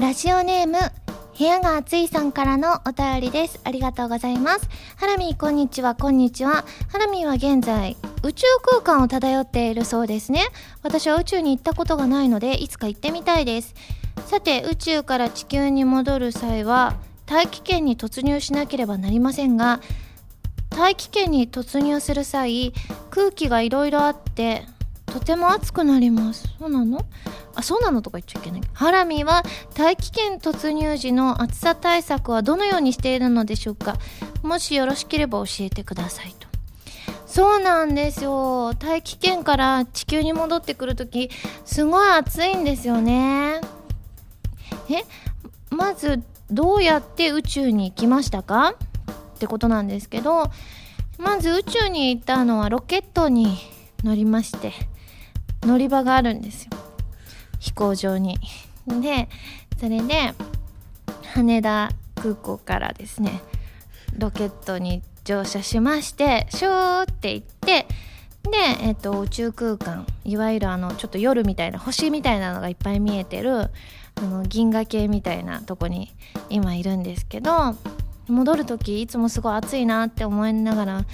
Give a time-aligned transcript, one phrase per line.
[0.00, 0.78] ラジオネーム、
[1.36, 3.58] 部屋が暑いさんからのお便りです。
[3.64, 4.68] ありがとうございます。
[4.94, 6.64] ハラミー、こんにちは、こんにちは。
[6.92, 10.42] ハラミーは現在、宇宙空間を漂っているそうですね。
[10.84, 13.74] 私は宇宙に行ったことがないので、いつか行ってみたいです。
[14.26, 16.94] さて、宇宙から地球に戻る際は、
[17.26, 19.80] 大気圏に突入しなければなりませんが、
[20.70, 22.72] 大気圏に突入する際、
[23.10, 24.64] 空気がいろいろあって、
[25.06, 26.46] とても暑くなります。
[26.60, 27.04] そうなの？
[27.58, 28.60] あ、そうなのとか言っちゃいけない。
[28.72, 29.42] ハラミは
[29.74, 33.96] 大気圏突入時の暑さ対策はどのようにしているのでしょうか
[34.44, 36.46] もしよろしければ教えてくださいと。
[37.26, 38.74] そうなんですよ。
[38.74, 41.30] 大気圏から地球に戻ってくるとき、
[41.64, 43.60] すごい暑いんですよね。
[44.88, 45.02] え、
[45.70, 48.74] まず、どうやって宇宙に行きましたか？
[49.34, 50.50] ってことなんですけど、
[51.18, 53.58] まず宇宙に行ったのはロケットに
[54.04, 54.72] 乗りまして、
[55.62, 56.70] 乗り場があるんですよ。
[57.58, 58.38] 飛行場に。
[58.86, 59.28] で、
[59.78, 60.34] それで、
[61.34, 63.40] 羽田空港からですね、
[64.16, 67.86] ロケットに乗車しまして、シューって行って、
[68.44, 73.70] で、えっと、宇宙空間、いわゆるあの、ちょっと夜みたいな、星みたいなのがいっぱい見えてる、
[74.14, 76.14] あの、銀河系みたいなとこに
[76.48, 77.76] 今いるんですけど、
[78.28, 81.04] 戻る時いつもすごい暑いなって思いながら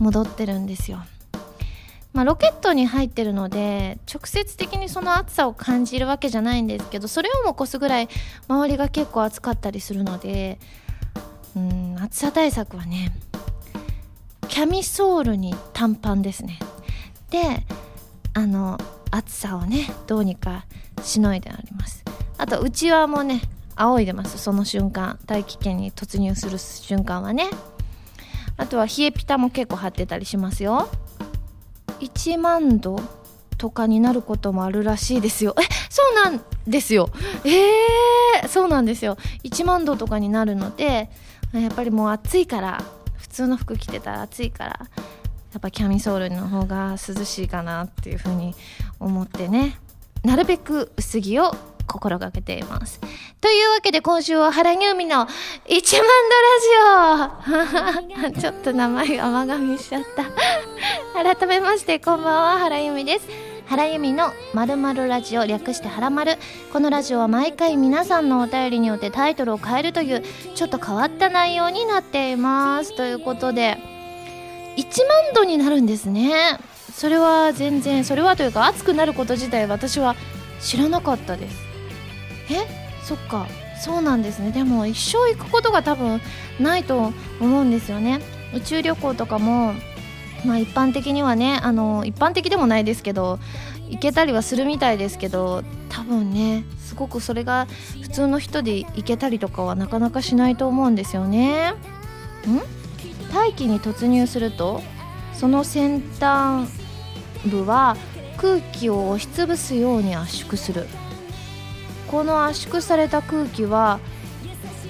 [0.00, 1.02] 戻ってるんですよ。
[2.12, 8.08] まあ、ロケットに入ってるので直接的にその暑さを感じるわけじゃないんですけどそれをも越すぐらい
[8.48, 10.58] 周りが結構暑かったりするので
[11.56, 13.12] うん暑さ対策はね
[14.48, 16.58] キャミソールに短パンですね。
[17.30, 17.64] で
[18.34, 18.78] あの
[19.10, 20.66] 暑さをねどうにか
[21.02, 22.04] しのいであります。
[22.36, 23.40] あと内輪もね
[23.76, 25.18] 仰いでますその瞬間。
[25.24, 27.48] 大気圏に突入する瞬間はね。
[28.58, 30.90] あとは冷えピタも結構貼ってたりしますよ。
[32.02, 33.00] 1万度
[33.58, 35.54] とかになることもあるらしいですよ。
[35.58, 37.10] えそうなんですよ。
[37.44, 39.16] えー、そうなんですよ。
[39.44, 41.10] 1万度とかになるので
[41.52, 42.82] やっぱりもう暑いから
[43.16, 44.70] 普通の服着てたら暑いから
[45.52, 48.54] やっぱキャミソールの方が涼しいかなっていうふうに
[48.98, 49.78] 思ってね。
[50.24, 51.54] なるべく薄着を
[51.86, 53.00] 心がけています。
[53.40, 55.28] というわけで今週は原由美の1万
[55.66, 55.72] 度
[58.24, 60.24] ラジオちょっと名前が甘噛みしちゃった。
[61.36, 63.28] 改めましてこんばんは原由美です。
[63.66, 66.36] 原由美のまるまるラジオ略してはらまる。
[66.72, 70.22] このラジオは毎回皆さんのお便りによってタイトルを変えるという
[70.54, 72.94] ちょっと変わった内容になっています。
[72.96, 73.78] ということで、
[74.76, 76.58] 1万度になるんですね。
[76.92, 80.14] それは全然、それはというか熱くなること自体私は
[80.60, 81.71] 知らなかったです。
[82.52, 82.66] え
[83.02, 83.46] そっか。
[83.80, 84.52] そうなんですね。
[84.52, 86.20] でも一生行くことが多分
[86.60, 88.20] ないと思うんですよね。
[88.54, 89.74] 宇宙旅行とかも
[90.44, 93.38] まあ一般的にはねあの一般的でもないですけど
[93.88, 97.66] 行けたりはするみたいですけど多分ねすごくそれが
[98.02, 101.70] 普通の人で行けたりとかはなかなかしないと思うんですよね。
[101.70, 101.74] ん？
[103.32, 104.82] 大気に突入すると
[105.32, 106.70] その先端
[107.46, 107.96] 部は
[108.36, 110.86] 空気を押しつぶすように圧縮する。
[112.12, 113.98] この圧縮された空気は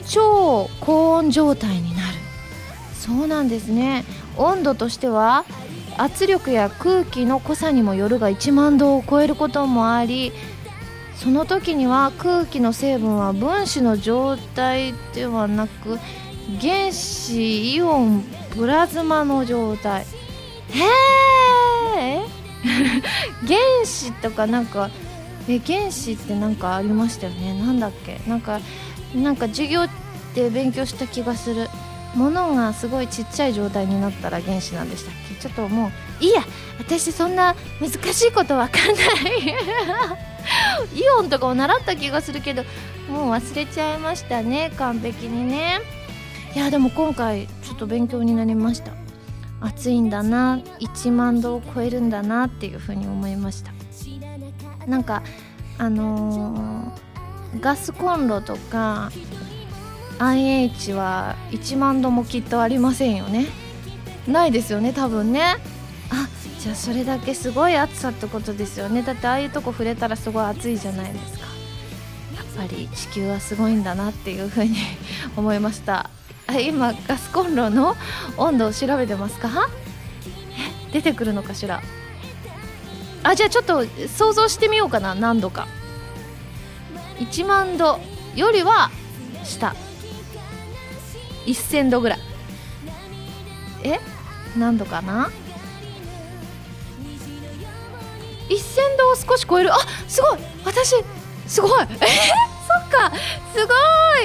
[0.09, 2.19] 超高温状態になる。
[2.95, 4.05] そうなんですね。
[4.37, 5.45] 温度としては
[5.97, 10.33] 圧力や空気の濃さにもよるが1万度を超えることもあり
[11.15, 15.99] その時には空気の成分は分子の状態ではなく
[16.61, 18.25] 原子イオン
[18.57, 20.03] プラズマの状態。
[20.71, 20.81] へ
[21.99, 22.23] え
[23.47, 24.91] 原子とかなんか
[25.49, 27.59] え原子って何かありましたよね？
[27.61, 28.21] なんだっけ？
[28.29, 28.61] なんか
[29.15, 29.87] なんか授業
[30.35, 31.69] で勉強した気がする。
[32.15, 35.35] ものがすごいちっちゃい状態になったら原子なんでしたっけ？
[35.41, 35.87] ちょっとも
[36.21, 36.43] ういいや。
[36.79, 39.57] 私そんな難しいことわかんない。
[40.95, 42.65] イオンとかを習った気がするけど
[43.09, 45.81] もう忘れちゃいましたね完璧にね。
[46.55, 48.93] いやでも今回ちょっと勉強になりました。
[49.61, 53.71] 暑いんだな1万度を超えるんだなっていうふうに思いました。
[54.87, 55.23] なんか
[55.79, 59.11] あのーガスコンロとか
[60.19, 63.47] IH は1万度もきっとありませんよね。
[64.27, 65.57] ないですよね多分ね。
[66.11, 66.29] あ
[66.61, 69.03] じゃあそれだけすごい暑さってことですよね。
[69.03, 71.47] だってああいうとこ触れたらすごい暑いじゃないですか。
[72.37, 74.77] やっぱり地球はすごいんだなっていうふうに
[75.37, 76.09] 思いました。
[76.47, 77.97] あ今ガスコンロの
[78.39, 79.69] 温度を調べてますか？
[80.93, 81.83] 出てくるのかしら？
[83.25, 85.69] あじゃあちょっと想像してみようかな何度か。
[87.19, 88.01] 1万度
[88.35, 88.91] よりは
[89.45, 89.75] 下。
[91.47, 92.19] 1000度ぐらい。
[93.85, 94.01] え？
[94.57, 95.31] 何度かな
[98.49, 99.73] ？1000度を少し超える。
[99.73, 99.79] あ
[100.09, 100.39] すごい。
[100.65, 100.97] 私
[101.47, 101.71] すごい。
[101.83, 101.85] え？
[101.85, 101.95] ー、そ
[102.87, 103.13] っか。
[103.55, 103.73] すご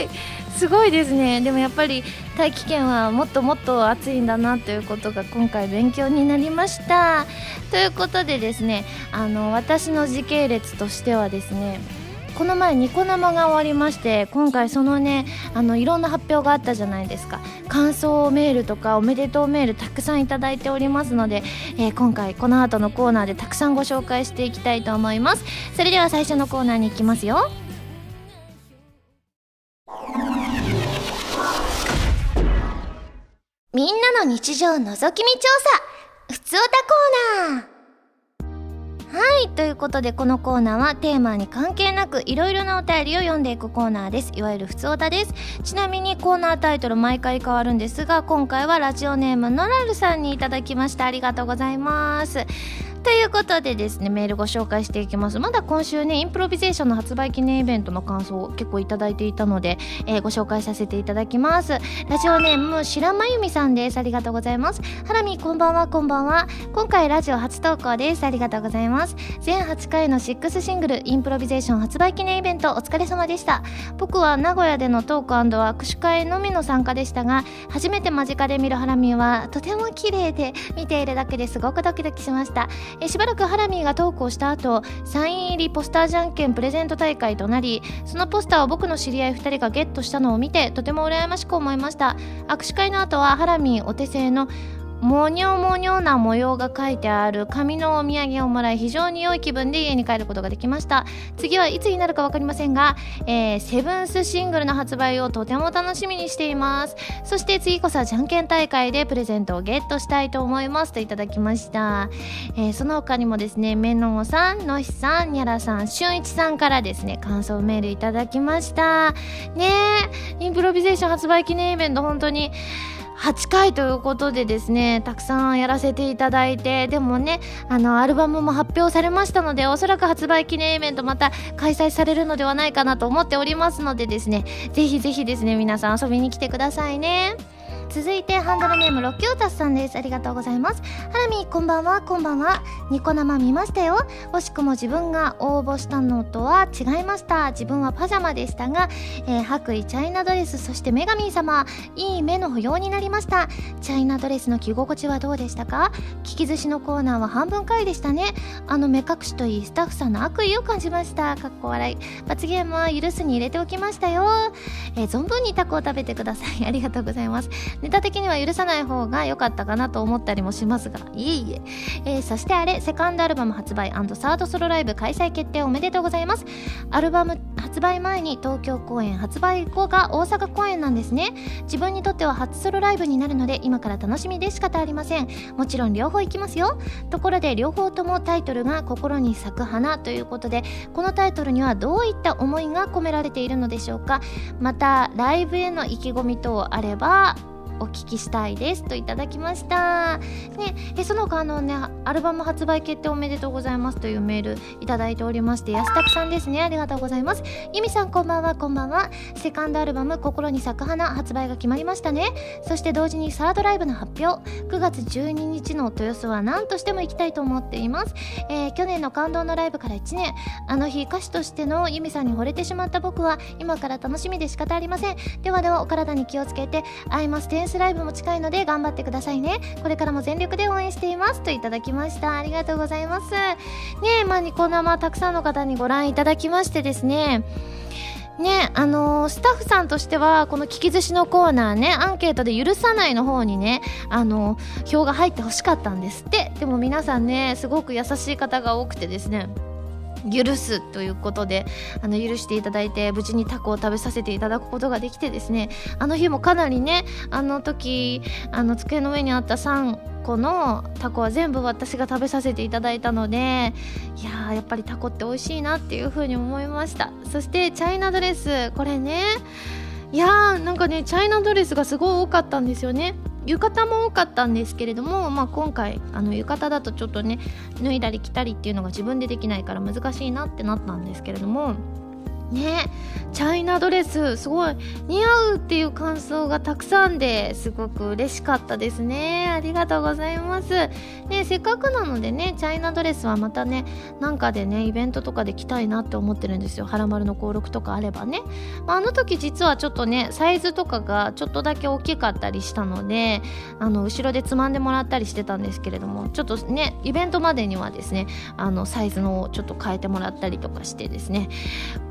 [0.03, 0.09] い。
[0.57, 1.39] すごいですね。
[1.41, 2.03] でもやっぱり
[2.35, 7.27] 大気圏はもっともっと暑いんだなということが今回勉強になりました。
[7.69, 11.79] ということでですねあの私の時系列としてはですね
[12.35, 17.39] この前ニコ生が終わりまして今回そのねあのいろんな発表があったじゃないですか。
[17.67, 21.43] 感想メールとかおめでとうメールたくさんいただいておりますので、
[21.77, 25.43] えー、今回この後のコーナーでたくさんご紹介していきたいと思います。
[25.75, 27.51] それでは最初のコーナーに行きますよ。
[34.37, 35.13] 日常覗き見調査
[36.31, 39.17] ふつおたコーナー。
[39.17, 44.31] はいということでこのコーナーはテーマに関係なくいろいろなお便りを読んでいくコーナーです。
[44.35, 45.33] いわゆるふつおたです。
[45.63, 51.05] ちなみにコーナータイトル毎回変わるんですが今回はラジオネームノラルさんにいただきました。
[51.05, 52.45] ありがとうございます。
[53.07, 55.39] ということでですねメールご紹介していきます。
[55.39, 59.77] まだ今週ねインプロビゼーションの発売記念イベントの感想を結構いただいていたので、
[60.07, 61.71] えー、ご紹介させていただきます。
[62.09, 63.97] ラジオネーム白まゆみさんです。
[63.97, 64.81] ありがとうございます。
[65.05, 66.49] ハラミこんばんはこんばんは。
[66.73, 68.25] 今回ラジオ初投稿です。
[68.25, 69.15] ありがとうございます。
[69.39, 73.63] 全8回の6シングルインプロビゼーション発売記念イベントお疲れ様でした。
[73.97, 82.67] 僕は名古屋でのトーク握手会のみの参加でしたが初めて間近で見るハラミはとても綺麗で見ているだけですごくドキドキしました。
[82.99, 92.15] えしばらくハラミーがトークをした後サイン入りポスターじゃんけんプレゼント大会となりそのポスターを僕の知り合い2人がゲットしたのを見てとても羨ましく思いました。
[92.47, 94.47] 握手会の後はハラミーお手製の
[95.01, 101.05] もにょもにょな模様が書いてある紙のお土産をもらい非常に良い気分で家に帰ることができました。
[101.37, 102.95] 次はいつになるか分かりませんが、
[103.27, 106.95] えー、セブンスシングルの発売をとても楽しみにしています。
[107.23, 112.09] そして次こそはじゃんけん大会でプレゼントをゲットしたいと思いますといただきました、
[112.55, 119.13] えー、その他にもですねめのもさんのひさんにゃらさんしゅんいちさんからですね感想メールいただきました。
[119.55, 119.69] ね
[120.39, 122.51] えインプロビゼーション発売記念イベント本当に
[123.17, 137.35] 8回ということでですねたくさんやらせていただいてでもねあのアルバムも発表されましたのでおそらく発売記念イベントまた開催されるのではないかなと思っておりますのでですねぜひぜひですね皆さん遊びに来てくださいね。
[137.89, 139.97] 続いてハンドルネームロッキオータスさんです。
[139.97, 140.81] ありがとうございます。
[141.11, 142.01] ハラミこんばんは。
[142.01, 142.61] こんばんは。
[142.91, 144.05] ニコ生見ましたよ。
[144.33, 147.51] 惜しくも自分が応募したのとは違いました。
[147.51, 148.89] 自分はパジャマでしたが、
[149.25, 151.65] えー、白衣チャイナドレスそして女神様。
[151.95, 153.47] いい目の保養になりました。
[153.81, 155.91] チャイナドレスの着心地はどうでしたか？
[156.23, 158.33] 聞き寿司のコーナーは半分回でしたね。
[158.67, 161.35] あの目隠しといいスタッフさんの悪意を感じました。
[161.35, 161.97] かっこ笑い。
[162.27, 164.25] 罰ゲームは許すに入れておきましたよ、
[164.95, 166.65] えー、存分にタコを食べてください。
[166.65, 167.49] ありがとうございます。
[167.81, 171.61] ネタ的には許さない方が良かったかなと思ったりもしますがいいえ。
[172.05, 176.45] えー、そしてあれセカンドアルバム発売サードソロライブ開催決定おめでとうございます。
[176.91, 181.31] アルバム発売前に東京公演発売後が大阪公演なんですね。
[181.63, 185.27] 自分にとっては初ソロライブになるので今から楽しみでしかありません。
[185.57, 186.77] もちろん両方行きますよ。
[187.09, 190.63] ところで両方ともタイトルが心に咲く花ということで
[190.93, 194.21] このタイトルにはどういった思いが込められているのでしょうか。
[194.59, 197.35] またライブへの意気込み等あれば
[197.79, 200.17] お聞きしたいですといただきました。
[200.17, 201.75] ね、その他のね、
[202.07, 206.61] アルバム発売決定おめでとうございますというメールいただいておりまして、安拓さんですね。
[206.61, 207.43] ありがとうございます。
[207.73, 209.09] ゆみさんこんばんは、こんばんは。
[209.35, 212.29] セカンドアルバム心に咲く花発売が決まりましたね。
[212.65, 214.41] そして同時にサードライブの発表。
[214.69, 218.15] 9月12日の豊洲は何としても行きたいと思っています。
[218.49, 220.33] えー、去年の感動のライブから1年。
[220.69, 225.17] あの日歌手としてのゆみさんに惚れてしまった僕は今から楽しみで仕方ありません。
[225.41, 232.37] ではではお体に気をつけて、アイマステンスライブも近いので頑張ってくださいねこれからも全力で応援していますといただきまました。
[232.37, 233.31] ありがとうございます。
[233.31, 233.57] ね
[234.21, 237.43] えまあニコ生たくさんの方にご覧いただきましてですね。
[238.39, 246.51] ねあのー、スタッフさんとしてはこの聞き寿司のコーナーねアンケートで許さないの方にねあのー、票が入ってほしかったんですって。
[246.59, 249.49] でも皆さんねすごく優しい方が多くてですね。
[250.31, 251.65] 許すということで
[252.01, 255.69] あの許していただいて無事にタコを食べさせていただくことができてですね
[255.99, 258.21] あの日もかなりねあの時
[258.51, 263.73] あの机の上にあった3個のタコは全部私が食べさせていただいたので
[264.17, 267.11] いややっぱりタコって美味しいなっていう風に思いました。
[267.31, 269.23] そしてチャイナドレスこれね
[270.11, 273.15] いやーなんかねチャイナドレスがすごい多かったんですよね。
[273.47, 277.39] 浴衣も多かったんですけれども、まあ、今回あの浴衣だとちょっとね
[277.81, 281.75] 脱いだり着たりっていうのが自分でできないから難しいなってなったんですけれども
[282.51, 282.89] ね。
[283.33, 284.75] チャイナドレスすごい
[285.07, 289.47] 似合うっていう感想がたくさんですごく嬉しかったですね。
[289.51, 290.89] ありがとうございます。
[291.29, 293.85] ねせっかくなのでねチャイナドレスはまたね
[294.19, 296.85] なんかでねイベントとかで着たいなって思ってるんですよ。
[296.85, 298.41] はらまるの登録とかあればね、
[298.85, 303.41] まあ、あの時実はちょっとねサイズとかがちょっとだけ大きかったりしたので
[303.79, 308.25] あの後ろでつまんでもらったりしてたんですけれどもちょっとねイベントまでにはですね
[308.55, 311.49] あのサイズのちょっと変えてもらったりとかしてですね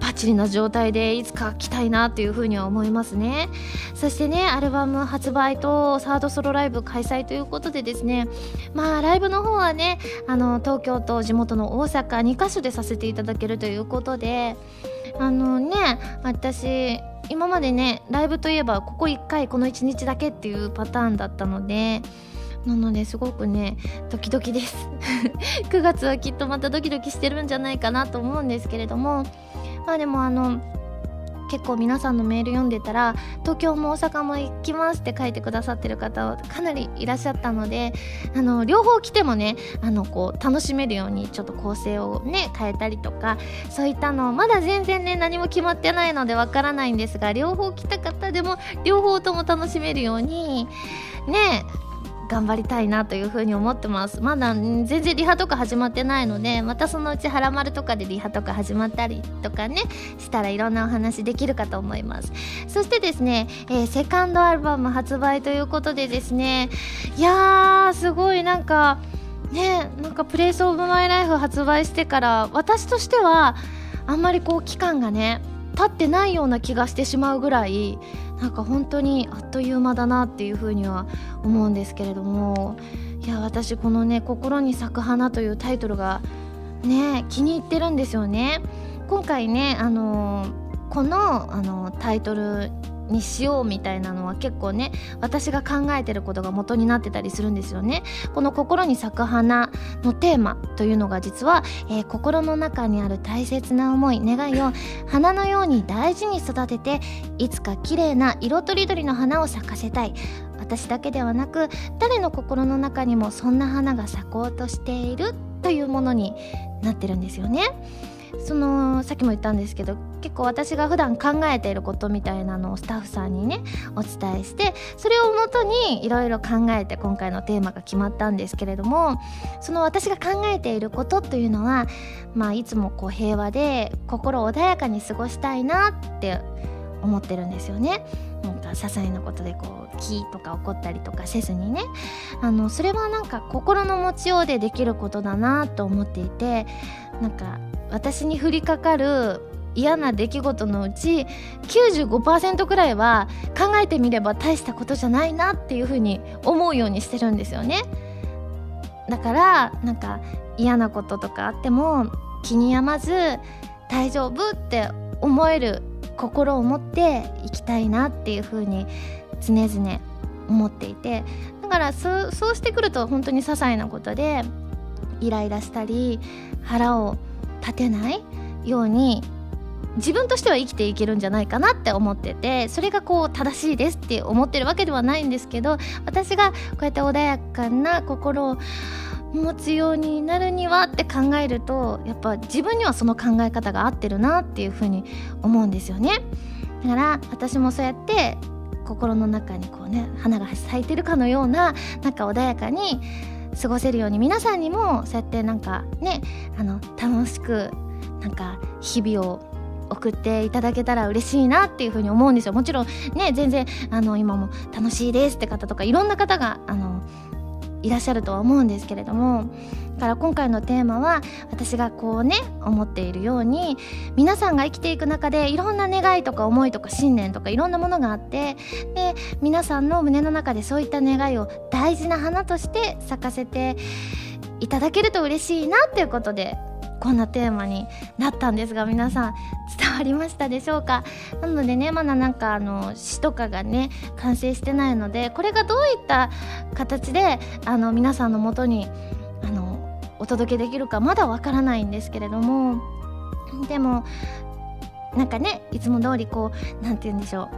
[0.01, 3.49] バッチリな状態でいつか着たいなというふうには思いますね。
[3.95, 8.29] そしてねアルバム発売とサードソロライブ開催ということでですね
[8.75, 14.57] まあライブの方はねあの東京と地元の大阪2カ所でさせていただけるということで
[15.19, 22.03] あのね私今までねライブといえばここ1回この1日だけっていうパターンだったので
[22.67, 23.77] なのですごくね
[24.11, 24.89] ドキドキです。
[25.71, 29.25] 9月はきっとまたドキドキしてるんじゃないかなと思うんですけれども
[29.87, 30.61] まあでもあの
[31.49, 37.93] 結構皆さんのメール読んでたら東京も大阪も行きますって書いてくださってる方かなりいらっしゃったので
[38.35, 43.39] あの両方来てもねあのこう楽しめるようにちょっと構成をね変えたりとか
[43.71, 50.67] そういったのまだ全然ね何も決まってないのでわからないんですが両方来た方でも両方とも楽しめるように
[51.29, 51.65] ね
[52.29, 54.21] 頑張りたいなというふうに思ってます。
[54.21, 59.83] まだ全然リハとか始まってないのでまたそのうち「はらまる」とかでリハとか始まったりとかね
[60.19, 62.33] したらいろんなお話できるかと思います。
[62.69, 66.69] そしてですね、えー、セカンドアルバム発売ということでですね
[67.17, 68.99] いやーすごいなんか
[69.53, 73.57] ねなんか「プレイスオブマイライフ発売してから私としては
[74.07, 75.41] あんまりこう期間がね
[75.77, 77.99] 経ってないような気がしてしまうぐらい
[78.41, 81.07] なんか本当にあっという間だなっていうふうには
[81.43, 82.77] 思うんですけれども
[83.25, 86.21] いや私このね「心に咲く花」というタイトルが
[86.83, 88.61] ね気に入ってるんですよね。
[89.09, 90.47] 今回ねあの
[90.91, 92.71] このあのタイトル
[93.09, 98.03] にしようみたいなのは結構ね私が考えてることが元になってたりするんですよね
[98.35, 99.71] この「心に咲く花」
[100.03, 104.73] のテーマというのが実は、えー、心の中にある大切な思い願いを
[105.07, 107.01] 花のように大事に育てて
[107.39, 110.15] いつか綺麗な色とりどりの花を咲かせたい
[110.59, 116.35] 私だけではなく誰の心の中にもそんな花が咲こうとしているというものに
[116.83, 117.63] なってるんですよね。
[118.45, 123.61] そのさっきも言ったんですけど結構私が普段考えていることみたいなのをスタッフさんにね
[123.95, 129.21] お伝えしてそれをもとにいろいろ考えて今回のテーマが決まったんですけれども
[129.61, 131.87] その私が考えていることというのは、
[132.35, 136.41] まあ、いつもこう平和で心穏やかに過ごしたいなって
[137.03, 138.05] 思ってるんですよね。
[138.43, 141.83] なんか些細なことでこう気とか起こったりとかせずにね
[142.43, 146.67] あのそれはなんか心の持ちようでできることだなと思っていて
[147.21, 147.59] なんか
[147.91, 149.41] 私に降りかかる
[149.75, 151.27] 嫌な出来事のうち
[151.65, 157.83] 95%くらいは考えてみれば大したことじゃないなっていうふうに思うようにしてるんですよね。
[159.09, 160.21] だからなんか
[160.57, 162.07] 嫌なこととかあっても
[162.43, 163.39] 気に病まず
[163.91, 164.89] 大丈夫って
[165.21, 165.83] 思える
[166.17, 168.87] 心を持っていきたいなっていうふうに
[169.41, 170.01] 常々
[170.49, 171.25] 思っていて
[171.63, 174.43] だからそうしてくると本当に些細なことで
[175.21, 176.21] イライラしたり
[176.63, 177.17] 腹を
[177.67, 178.23] 立てない
[178.65, 179.23] ように
[179.97, 188.59] 自分としては生きていけるんじゃないかなって思っててそれがこう正しいですって思ってるわけではないんですけど私がこうやって穏やかな心を
[189.33, 195.05] 持つようになるにはって考えるとやっぱ自分にはその考え方が合ってるなっていうふうに
[195.43, 196.21] 思うんですよね。
[196.83, 198.37] だから私もそうやって
[198.85, 203.01] 心の中にこうね花が咲いてるかのようななんか穏やかに
[203.61, 206.21] 過ごせるように皆さんにもそうやってなんかね
[206.59, 207.71] あの楽しく
[208.21, 209.41] なんか日々を
[209.89, 212.53] 送っていただけたら嬉しいなっていうふうに思うんですよ。
[212.53, 217.03] もちろんね全然あの今も楽しいですって方とかいろんな方があの
[217.87, 219.49] いらっしゃるとは思うんですけれども
[219.95, 223.77] だから今回のテーマは私がこうね思っているように
[224.17, 228.57] 皆さんが生きていく中でいろんな願いとか思いとか信念とかいろんなものがあって
[228.95, 233.77] で皆さんの胸の中でそういった願いを大事な花として咲かせて
[234.59, 236.57] いただけると嬉しいなっていうことで
[237.01, 237.87] こんなテーマに
[238.19, 239.35] なったんですが皆さん
[239.79, 241.05] 伝わりましたでしょうか？
[241.41, 246.31] なのでねまだなんかあの詩とかがね完成してないのでこれがどういった
[246.75, 248.89] 形であの皆さんのもとに
[249.43, 252.81] あのお届けできるかまだわからないんですけれども。
[253.69, 254.05] でも
[255.17, 257.49] なんかねいつも通りこう何て言うんでしょう。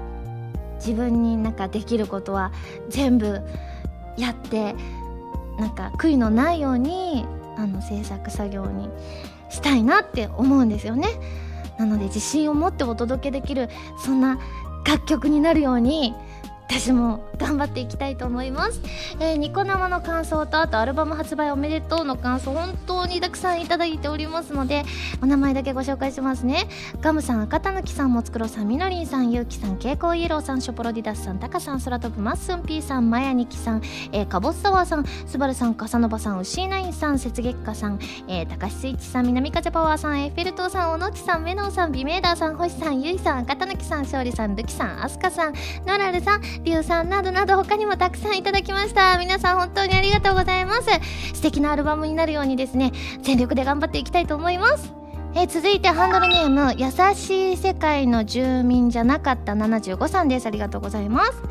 [0.76, 2.52] 自分になんかできることは
[2.88, 3.40] 全部
[4.16, 4.76] やって
[5.58, 7.26] なんか悔いのないように
[7.58, 8.88] あの制作作業に
[9.50, 11.08] したいなって思うんですよね。
[11.78, 14.38] なので自信を持ってお届けできるそんな
[14.84, 16.14] 楽曲になるように
[16.70, 18.82] 私も頑張っていきたいと思います、
[19.20, 24.84] えー、ニコ生の感想とあとアルバム発売おめでとうの感想本当にたくさんいただいておりますので
[25.22, 26.68] お名前だけご紹介しますね。
[27.00, 33.82] ガムさん赤たぬきさんもつくろさんみのりんさんゆうきさん蛍光イエローさんショポロディダスさんタカさん空飛ぶマッスンピーさんマヤニキさん、
[34.12, 37.98] えー、カボスサワーさんスバルさんカサノバさんウシーナインさん雪月花さん、
[38.28, 45.54] えー、高橋スイッチさん南風パワーさんエッフェル塔さん小野地さんメノンさんビメーダーさん星さんゆいさん赤たぬきさん勝利さんルキさんアスカさん
[45.86, 49.16] ノラルさんリュウさんなどなど他にもたくさんいただきました。
[49.18, 50.88] 皆さん本当にありがとうございます。
[51.34, 54.92] 素敵なアルバムになるようにですね全力で頑張っていきたいと思います。
[55.40, 60.46] え続いてハンドルネーム優しい世界の住民じゃなかった75さんです。
[60.46, 61.42] ありがとうございます。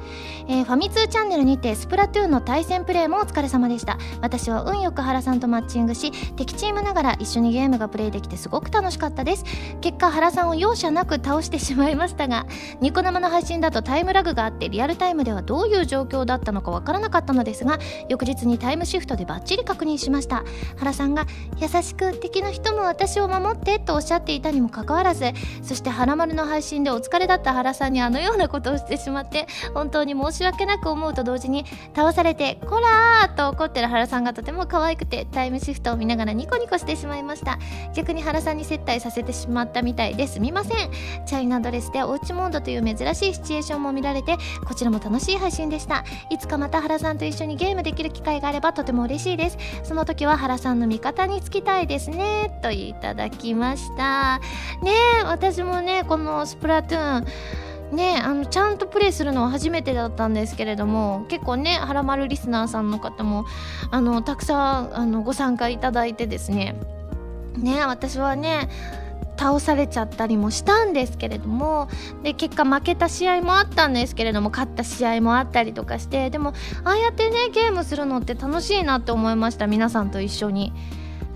[0.49, 3.97] えー、ファミ通チャンネルにてスプラトゥーンの対戦プレイもお疲れ様でした。
[4.19, 9.45] 私は運よく原さんとマッチングし敵チームながら一緒にゲームがプレイできてすごく楽しかったです。
[9.79, 12.45] 結果原さんを容赦なく倒してしまいましたが
[12.81, 17.79] ニコ生の配信だとタイムラグがあってリアルタイムではどういう状況だったのかわからなかったのですが
[18.09, 20.43] 翌日にタイムシフトでバッチリ確認しました。
[20.75, 21.25] 原さんが
[21.57, 25.31] 優しく敵の人も私を守ってとおっしゃっていたにもかかわらず
[25.61, 31.65] そして原丸の配信でお疲れだった原さんにあのようなことをしてしまって本当に申し訳なく思うと同時に
[31.95, 37.59] 倒されて「こら!」と怒ってる原さんがとても可愛くてタイムシフトを見ながらニコニコしてしまいました。
[37.93, 40.39] 逆に原さんに接待させてしまったみたいです。
[40.39, 40.91] みません。
[41.25, 46.03] チャイナドレスでおうちモードという珍しいシチュエーションも見られてこちらも楽しい配信でした。
[46.29, 49.57] いつかまた原さんと一緒にゲームできる機会があればとても嬉しいです。
[49.83, 52.59] その時は原さんの味方につきたいですね。
[52.61, 54.39] といただきました
[54.81, 54.93] ね
[55.25, 57.19] 私もねこのスプラトゥー
[57.91, 63.45] ンねあのちゃんとプレイするのは初めてだったんですけれども結構ねはらまるリスナーさんの方も
[63.91, 66.75] あのたくさんあのご参加いただいてですね
[67.57, 68.69] ね私はね
[69.37, 71.87] 倒されちゃったりもしたんですけれども
[72.23, 80.73] で結果負けた試合もあったんですけれども勝った試合もあったりとかしてでもああやってねゲームするのって楽しいなって思いました皆さんと一緒に。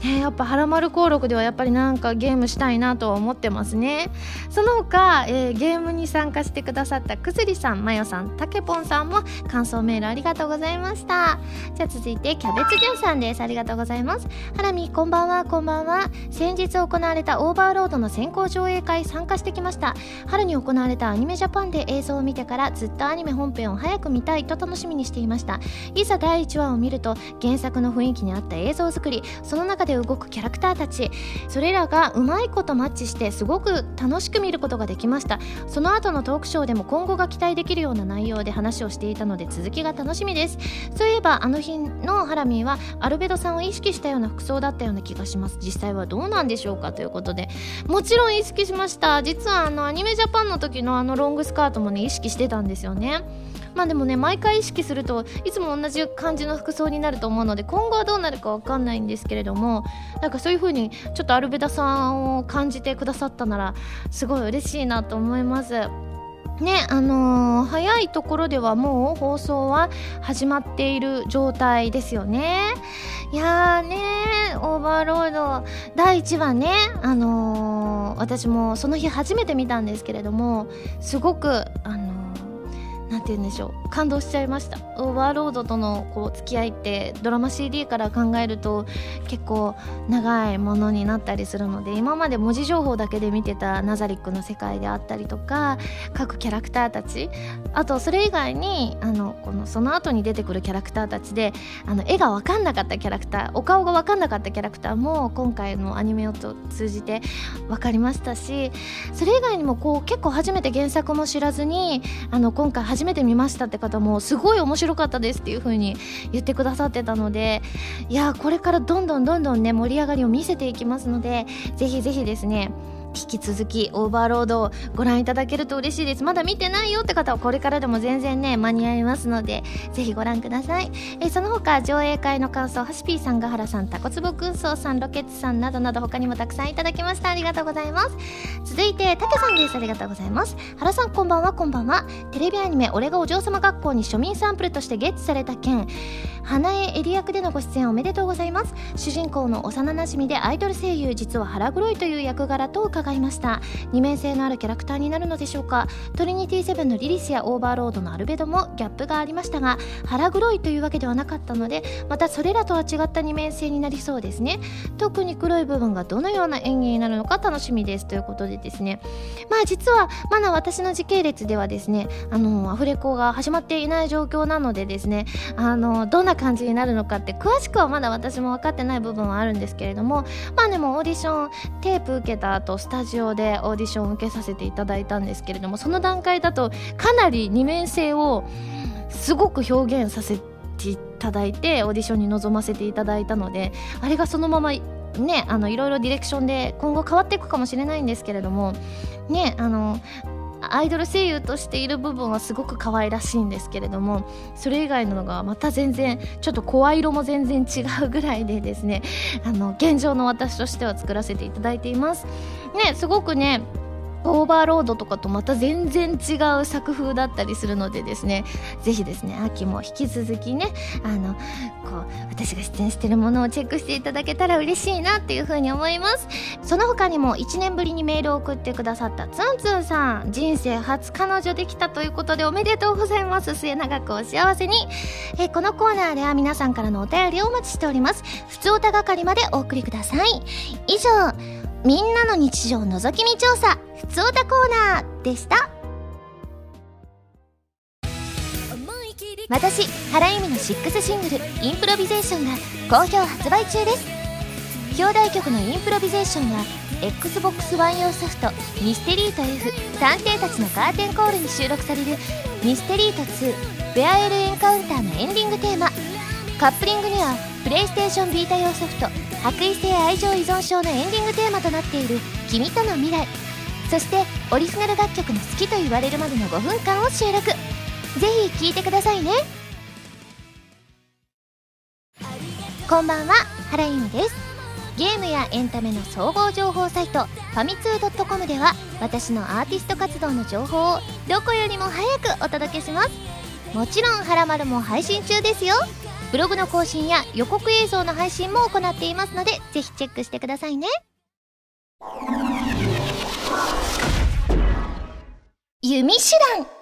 [0.03, 4.09] ね、やっぱ「はらまる登録」ではやっぱりなんかゲームしたいなとは思ってますね。
[4.49, 11.39] その他、えー、ゲームに参加してくださったくずりさんまよさんたけぽんさんも感想メールありがとうございました。
[11.75, 13.41] じゃあ続いてキャベツジュンさんです。
[13.41, 14.27] ありがとうございます。
[14.57, 15.45] ハラミこんばんは。
[15.45, 16.09] こんばんは。
[16.31, 19.95] 先日行われたオーバーロードの先行上映会参加してきました。
[20.25, 25.59] 春に行われたアニメジャパンで映像を見てからずっとアニメ本編を早く見たいと楽しみにしていました。
[25.93, 31.11] いざ第1話を見ると原作の雰囲気に合った映像作りその中でで動くキャラクターたち。
[31.47, 35.39] それらがうまいことマッチしてすごく楽しく見ることができました。
[35.67, 40.57] その後のトークショーでも今後が期待できるような内容で話をしていたので続きが楽しみです。
[40.95, 45.57] そういえばあの日のハラミーはアルベドさんを意識したような服装だったような気がします。
[45.61, 47.49] 実際はどうなんでしょうかということで。
[47.87, 49.21] もちろん意識しました。
[49.23, 53.21] 実はあのアニメジャパンの時のあのロングスカートもね意識してたんですよね。
[53.75, 59.83] まあでもね毎回意識するといつも同じ感じの服装になると思うので今後はどうなるか分かんないんですけれども
[60.21, 63.73] なんかそういう風にちょっとアルベダさんを感じてくださったなら
[64.09, 65.89] すごい嬉しいなと思います。
[66.61, 69.89] ねあのー、早いところではもう放送は
[70.21, 72.73] 始まっている状態ですよね。
[73.31, 73.97] いやーね
[74.61, 80.67] オーバーロード第1話ね、あのー、私もその日初めて見たんですけれども
[80.99, 82.10] すごく、あの
[83.11, 83.89] 何て言うんでしょう。
[83.89, 84.79] 感動しちゃいました。
[84.97, 88.85] オーバーロードとのこう付き合いってドラマ CD から考えると
[89.27, 89.75] 結構
[90.07, 95.77] 長いものになったりするので今まで文字情報だけで見てたナザリックの世界であったりとか
[96.13, 97.29] 各キャラクターたち。
[97.73, 101.53] あとそれ以外にあのこのその後に出てくるキャラクターたちで
[101.85, 106.55] あの絵が分かんなかったキャラクターお顔が分かんなかったキャラクターも今回のアニメを通
[106.89, 107.21] じて
[107.67, 108.71] 分かりましたし
[109.13, 115.97] それ以外にもこう結構初めて原作も知らずにあの今回初初めて見ましたって方もすごい面白かったですっていう風に
[116.31, 117.63] 言ってくださってたので
[118.09, 122.71] いやこれからどんどんどんどんね盛り上がりを見せていきますのでぜひぜひですね
[123.15, 126.23] 引き続きオーバーロードをご覧いただけると嬉しいです。
[126.23, 130.91] まだ見てないよって方はこれからでも全然ね間に合いますのでぜひご覧ください。
[131.19, 137.29] えその他上映会の感想ハシピーさんガハラさんタコツボ軍曹さんロケッツさんなどなど他にもたくさんいただきました。
[137.29, 138.17] ありがとうございます。
[138.63, 139.75] 続いてタケさんです。
[139.75, 140.55] ありがとうございます。
[140.77, 142.05] 原さんこんばんはこんばんは。
[142.31, 145.87] テレビアニメ俺がお嬢様学校に庶民サンプルとしてゲッツされた件。
[146.43, 148.73] 花江エリ役でのご出演おめでとうございます。
[148.95, 153.61] 主人公の幼なじみでアイドル声優実は腹黒いという役柄とか伺いました。
[153.91, 155.87] 二面性のあるキャラクターになるのでしょうか。
[156.15, 164.59] トリニティセブンのリリスやオーバーロードのアルベドもギャップがありましたが腹黒いというわけではなかったのでまたそれらとは違った二面性になりそうですね。
[164.97, 168.07] 特に黒い部分がどのような演技になるのか楽しみです。
[168.07, 169.01] ということでですね。
[169.49, 188.43] まあ実はまだ私の時系列ではですねあのアフレコが始まっていない状況なのでですねあのどんな感じになるのかって詳しくはまだ私も分かってない部分はあるんですけれどもまあでもオーディションテープ受けた後スタジオでオーディションを受けさせていただいたんですけれどもその段階だとかなり二面性を
[189.09, 190.39] すごく表現させ
[190.77, 198.73] ていただいてオーディションに臨ませていただいたのであれがそのままねあのいろいろディレクションで今後変わっていくかもしれないんですけれども
[199.29, 199.99] ねあの
[200.61, 209.01] アイドル声優としている部分はすごく可愛らしいんですけれどもそれ以外ののがまた全然ちょっと声色も全然違うぐらいでですね
[209.43, 212.25] あの現状の私としては作らせていただいています。
[212.85, 213.61] ねすごくね
[214.23, 218.43] オーバーロードとかとまた全然違う作風だったりするのでですね
[218.81, 220.67] ぜひですね秋も引き続きね
[221.03, 221.39] あのこ
[221.97, 226.27] う私が出演してるものをチェックしていただけたら嬉しいなっていうふうに思います。
[226.63, 233.55] その他にも1年ぶりにメールを送ってくださったつんつんさん人生初彼女できたということでおめでとうございます。
[233.55, 234.75] 末永くお幸せに。
[235.37, 238.23] えこのコーナーでは皆さんからのお便りをお待ちしております。
[238.49, 240.29] 普通歌係までお送りください。
[240.87, 245.67] 以上みんなの日常覗き見調査ふつおたコーナーでした。
[249.49, 254.05] 私原由美の6シングル「インプロビゼーション」が好評発売中です。
[254.97, 256.63] 表題曲の「インプロビゼーション」は
[257.01, 262.17] XBOX ONE 用ソフト「ミステリート F 探偵たちのカーテンコール」に収録される
[262.63, 263.55] 「ミステリート2
[263.95, 265.89] ベアエルエンカウンター」のエンディングテーマ。
[266.59, 269.07] カップリングにはプレイステーションビータ用ソフト
[269.43, 273.27] 「白衣性愛情依存症」のエンディングテーマとなっている「君との未来」
[273.89, 277.47] そしてオリジナル楽曲の好きと言われるまでの5分間を収録。
[278.19, 279.31] ぜひ聴いてくださいね。
[282.89, 283.33] こんばんは
[283.69, 284.35] 原由美です。
[284.97, 293.09] ゲームやエンタメの総合情報サイトファミツー .com では私のアーティスト活動の情報をどこよりも早くお届けします。
[293.73, 295.75] もちろん「はらまる」も配信中ですよ。
[296.31, 300.87] ブログの更新や予告映像の配信も行っていますのでぜひチェックしてくださいね。
[305.81, 306.21] 弓手
[306.57, 306.80] 段。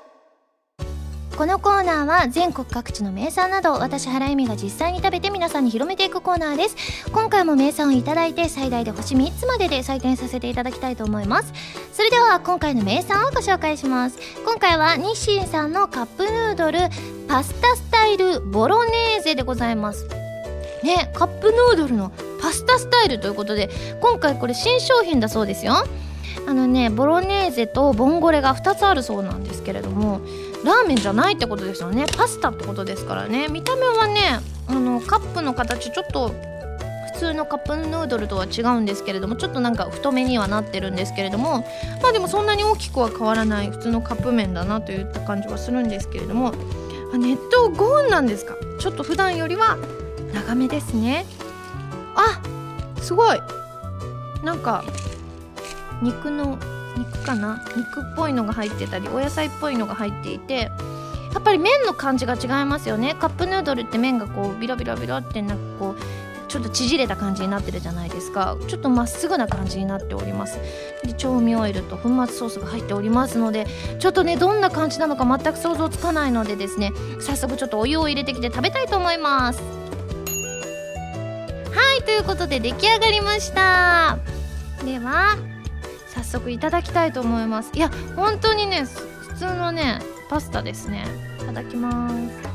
[1.40, 6.76] このコーナーは全国各地の名産など私原由美が実際に食べて皆さんに広めていくコーナーです。
[7.14, 11.54] 今回も名産をいただいて最大で星3つまでで採点させていただきたいと思います。
[11.94, 14.20] それでは今回の名産をご紹介します。
[14.44, 16.80] 今回は日清さんのカップヌードル
[17.30, 20.10] パスタスタイルボロネーゼでございます。
[20.84, 23.70] ねカップヌードルのパスタスタイルということで
[24.02, 25.86] 今回これ新商品だそうですよ。
[26.46, 30.20] あのねボロネーゼとボンゴレが2つあるそうなんですけれども
[30.64, 32.06] ラーメンじゃないってことですよね。
[32.18, 33.48] パスタってことですからね。
[33.48, 36.30] 見た目はねあのカップの形ちょっと
[37.14, 41.66] 普通のカップヌードルとは違うんですけれどもちょっとなんか太めにはなってるんですけれども
[42.02, 46.54] まあでもそんなに大きくは変わらない普通のカップ麺だなといった感じはするんですけれども
[47.14, 48.56] 熱湯5分なんですか？
[48.80, 49.78] ちょっと普段よりは
[50.34, 51.26] 長めですね。
[52.16, 52.40] あ
[53.02, 53.40] すごい。
[54.44, 54.84] なんか
[56.02, 56.58] 肉の
[57.00, 57.64] 肉かな？
[57.76, 60.72] 肉っぽいのが入ってたりお野菜っぽいのが入っていて
[61.34, 63.16] やっぱり麺の感じが違いますよね。
[63.20, 65.96] カップヌードルって麺がこうビロビロビロってなんかこう
[66.48, 68.58] ちょっと縮れた感じになってるじゃないですか。
[68.68, 70.58] ちょっとまっすぐな感じになっております。
[71.04, 73.68] で調味オイルと粉末ソースが入っておりますので
[74.00, 79.62] ちょっとねどんな感じなのか全く想像つかないのでですね早速ちょっとお湯を入れてきて食べたいと思います。
[79.62, 79.68] は
[82.00, 84.18] いということで出来上がりました。
[84.84, 85.38] では
[86.14, 87.72] 早速いただきたいと思います。
[87.74, 91.06] いや本当にね普通のねパスタですね。
[91.42, 92.49] いただきます。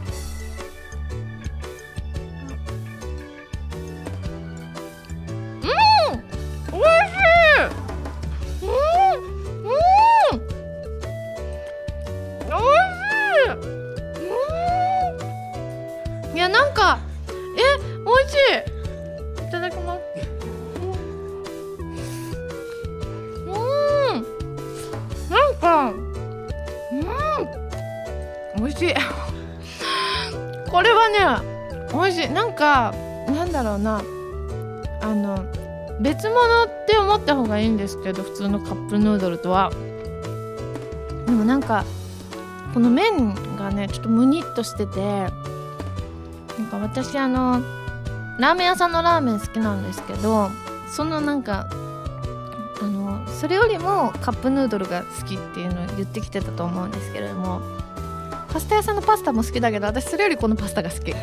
[37.54, 39.70] がいいんですけど普通のカップヌードルとは。
[41.26, 41.84] でもなんか
[42.74, 45.30] この麺がねちょっとムニっとしててなん
[46.70, 47.60] か私あの
[48.38, 50.50] ラーメン屋さんのラーメン好きなんですけど
[50.90, 51.68] そのなんか
[52.82, 57.62] あのそれよりもカップヌードルが好きっていうのを言ってきてたと思うんですけれども
[58.52, 61.04] パスタ屋さんのパスタも好きだけど私それよりこのパスタが好き。
[61.14, 61.16] で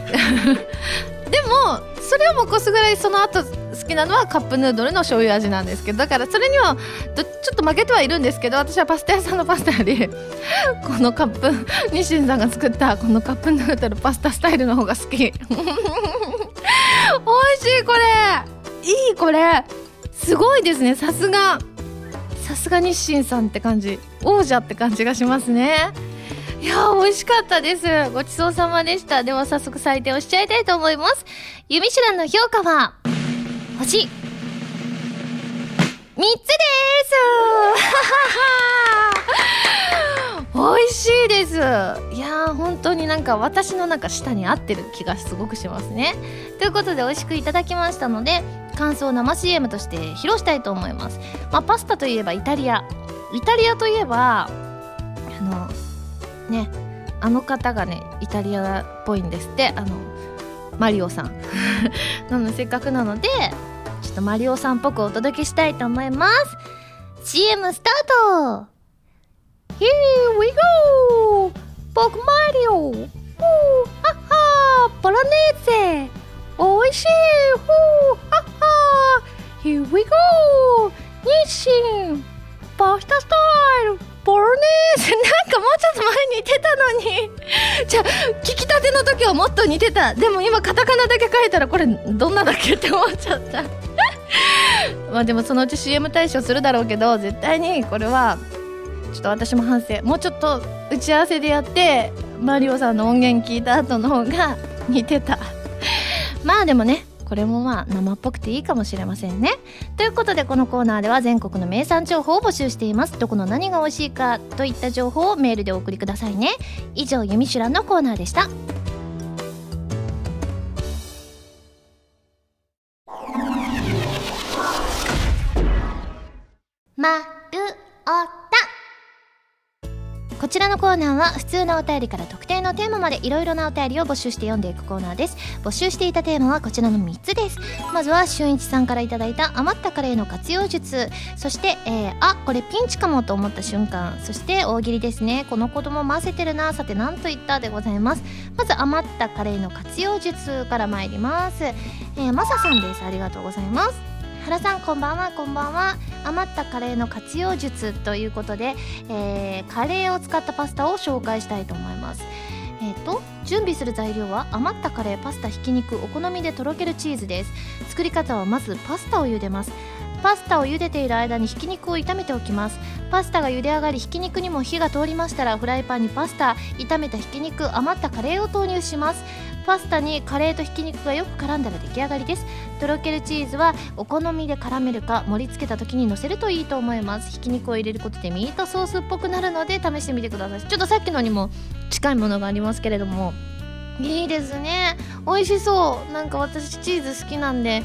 [1.44, 3.44] もそれをも越すぐらいその後
[3.82, 6.76] 好きなのはカップヌードルの醤油味なんですけどだからそれには
[7.16, 10.08] ちょっと負けてはいるんですけど私はパスタ屋さんのパスタより
[10.86, 15.18] このカップニシンさんが作ったこのカップヌードルパスタスタイルの方が好き。
[15.18, 15.34] 美味
[17.60, 18.00] しいこれ。
[18.84, 19.64] いいこれ。
[20.14, 20.96] すごいですね。
[20.96, 21.60] さすが。
[22.48, 24.00] さすが日清さんって感じ。
[24.24, 25.92] 王者って感じがしますね。
[26.62, 27.88] いや美味しかったです。
[28.14, 29.24] ごちそうさまでした。
[29.24, 31.26] では早速採点をしちゃいたいと思います。
[31.70, 32.94] ユミシュランの評価は、
[33.82, 34.14] 星、3つで
[36.14, 37.16] す。
[40.54, 41.56] 美味しいです。
[41.56, 46.14] いやー本当になんか私のなんか舌に合ってる気がすごくしますね。
[46.60, 48.44] ということで美味しくいただきましたので
[48.78, 51.20] 感想生 CM として披露したいと思います。
[51.52, 52.84] まあパスタといえばイタリア。
[53.34, 55.68] イタリアといえばあの
[56.52, 56.70] ね
[57.20, 59.74] あの方がねイタリアっぽいんですって。
[59.76, 60.11] あの
[60.82, 61.32] マリオさん。
[62.32, 63.30] なのせっかくなので
[64.02, 66.28] ちょっとマリオさんっぽくお届けしたいと思いま
[67.24, 67.36] す。
[67.38, 67.94] CM スター
[68.58, 68.66] ト。
[69.80, 69.88] Here
[70.40, 70.48] we
[71.44, 71.52] go!
[71.94, 72.74] 僕マリオ。
[72.78, 75.02] おーはっはー。
[75.04, 76.10] ボロネーゼ。
[76.58, 77.08] おいしい。
[77.60, 79.86] ほーはっはー。
[79.86, 80.92] Here we go!
[81.46, 82.24] 日清。
[82.76, 83.36] パスタスタ
[83.84, 84.00] イル。
[84.24, 85.12] ボロネーゼ。
[85.14, 87.32] なんかもうちょっと前に似てたのに。
[87.88, 88.04] じゃあ
[88.44, 88.66] 聞き
[89.04, 90.14] の時はもっと似てた。
[90.14, 93.64] でも今カタカナだけ書いたらこれどんなだっけって思っちゃった。
[95.12, 98.38] まあでもそのうち CM 対象するだろうけど絶対にこれは
[99.14, 100.02] ちょっと私も反省。
[100.04, 102.12] もうちょっと打ち合わせでやって
[102.42, 105.38] マリオさんの音源聞いた後の方が似てた。
[106.44, 109.52] まあでもねこれもまあ生っぽくていいかもしれませんね。
[109.96, 113.18] ということでこのコーナーでは全国の名産情報を募集しています。
[113.18, 116.50] どこの何が美味しいかといった情報をメールでお送りくださいね。
[116.94, 118.50] 以上、ユミシュランのコーナーでした。
[126.98, 127.24] まる
[128.08, 128.71] お
[130.42, 135.38] こちらのコーナーは普通のお便りから特定のテーマまでいろいろなお便りを募集して読んでいくコーナーです。
[135.64, 137.60] 募集していたテーマはこちらの3つです。
[137.94, 141.12] まずは俊一さんから頂いた余ったカレーの活用術。
[141.38, 144.18] そして、えー、あこれピンチかもと思った瞬間。
[144.24, 145.46] そして大喜利ですね。
[145.48, 148.24] この子供混ぜてるなさて何と言ったでございます。
[148.58, 153.04] まず余ったカレーの活用術から参ります、えー、マサさんです。
[153.06, 154.11] ありがとうございます。
[154.46, 155.32] 原さんこんばんは。
[155.32, 155.98] こんばんは。
[156.26, 158.76] 余ったカレーの活用術ということで、
[159.08, 162.24] えー、カレーを使ったパスタを紹介したいと思います。
[162.82, 167.52] えっ、ー、と準備する材料は余ったカレーパスタひき肉お好みでとろけるチーズです。
[167.90, 169.72] 作り方はまずパスタを茹でます。
[170.22, 172.80] パスタを茹でている間にひき肉を炒めておきます。
[173.10, 179.24] パスタが茹で上がりひき肉にも火が通りましたらフライパンにパスタ炒めたひき肉余ったカレーを投入します。
[179.66, 182.46] パスタにカレーとひき肉がよく絡んだら出来上がりです。
[182.80, 187.32] とろけるチーズはお好みで絡めるか盛り付けた時にのせるといいと思います。
[187.32, 190.62] ひき肉を入れることでミートソースっぽくなるので試してみてください。
[190.62, 191.50] ちょっとさっきのにも
[191.90, 193.34] 近いものがありますけれども。
[194.00, 194.98] いいですね。
[195.28, 196.12] 美味しそう。
[196.12, 197.84] なんか私チーズ好きなんで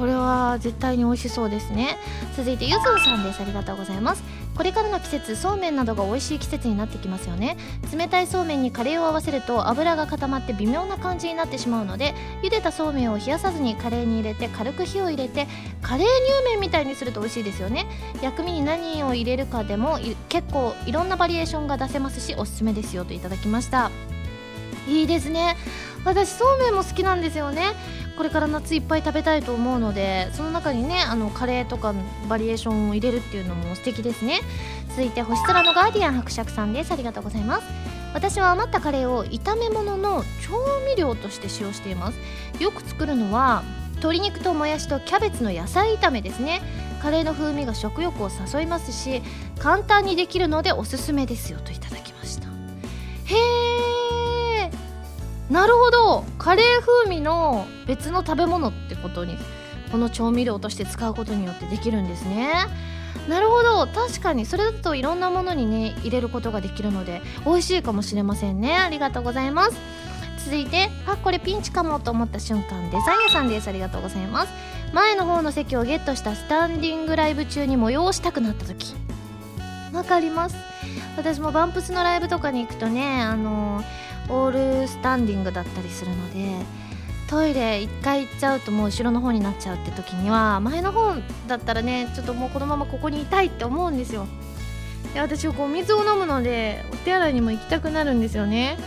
[0.00, 1.98] これは絶対に美味しそうですね。
[2.34, 3.42] 続いてゆずうさんです。
[3.42, 4.22] ありがとうございます。
[4.56, 7.58] これからの季節そうめんなどが美味しい季節になってきますよね。
[7.94, 15.46] 冷たいそうめんにカレーを合わせると油が固まって微妙な感じになってしまうので茹でたそうめんを冷やさずにカレーに入れて軽く火を入れて
[15.82, 17.86] カレー乳麺みたいにすると美味しいですよね。
[18.22, 19.98] 薬味に何を入れるかでも
[20.30, 23.90] 結構いろんなバリエーションが出せますしおすすめですよといただきました。
[24.88, 25.56] いいですね。
[26.04, 27.74] 私そうめんも好きなんですよね。
[28.16, 31.94] これから夏いっぱい食べたいと思うのでその中にねあのカレーとか
[32.28, 34.40] バリエーションを入れるっていうのも素敵ですね。
[34.90, 36.92] 続いて星空のガーディアン伯爵さんです。
[36.92, 37.66] ありがとうございます。
[38.12, 42.18] 私は余ったカレーを炒め物の調味料として使用しています。
[42.62, 43.62] よく作るのは
[43.96, 46.60] 鶏肉ともやしとキャベツの野菜炒めですね。
[47.00, 49.22] カレーの風味が食欲を誘いますし
[49.58, 52.19] 簡単にできるのでおすすめですよといただきまし
[55.50, 56.24] なるほど。
[56.38, 59.36] カレー風味の別の食べ物ってことに
[59.90, 62.52] この調味料として使うことによってできるんですね。
[63.28, 63.86] なるほど。
[63.86, 68.76] 確かにそれだといろんなものにね入れることができるので美味しいかもしれませんね。
[68.76, 69.72] ありがとうございます。
[70.44, 73.68] 続いてあこれピンチかもと思った瞬間デザイン屋さんです。
[73.68, 74.52] ありがとうございます。
[74.94, 78.94] 前の方の席をゲットしたスタンディングライブ中に催したくなった時。
[79.92, 80.56] わかります。
[81.16, 86.64] 私もバンプスのライブとかに行くとねあのーオールスタンディングだったりするので
[87.28, 91.14] トイレ1回行っちゃうともう後ろの方になっちゃうって時には前の方
[91.46, 94.26] だったらねちょっともうこのままここにいたいって思うんですよ。
[95.14, 98.78] で私こう水を飲むのでお手洗いにも行きたくなるんですよね。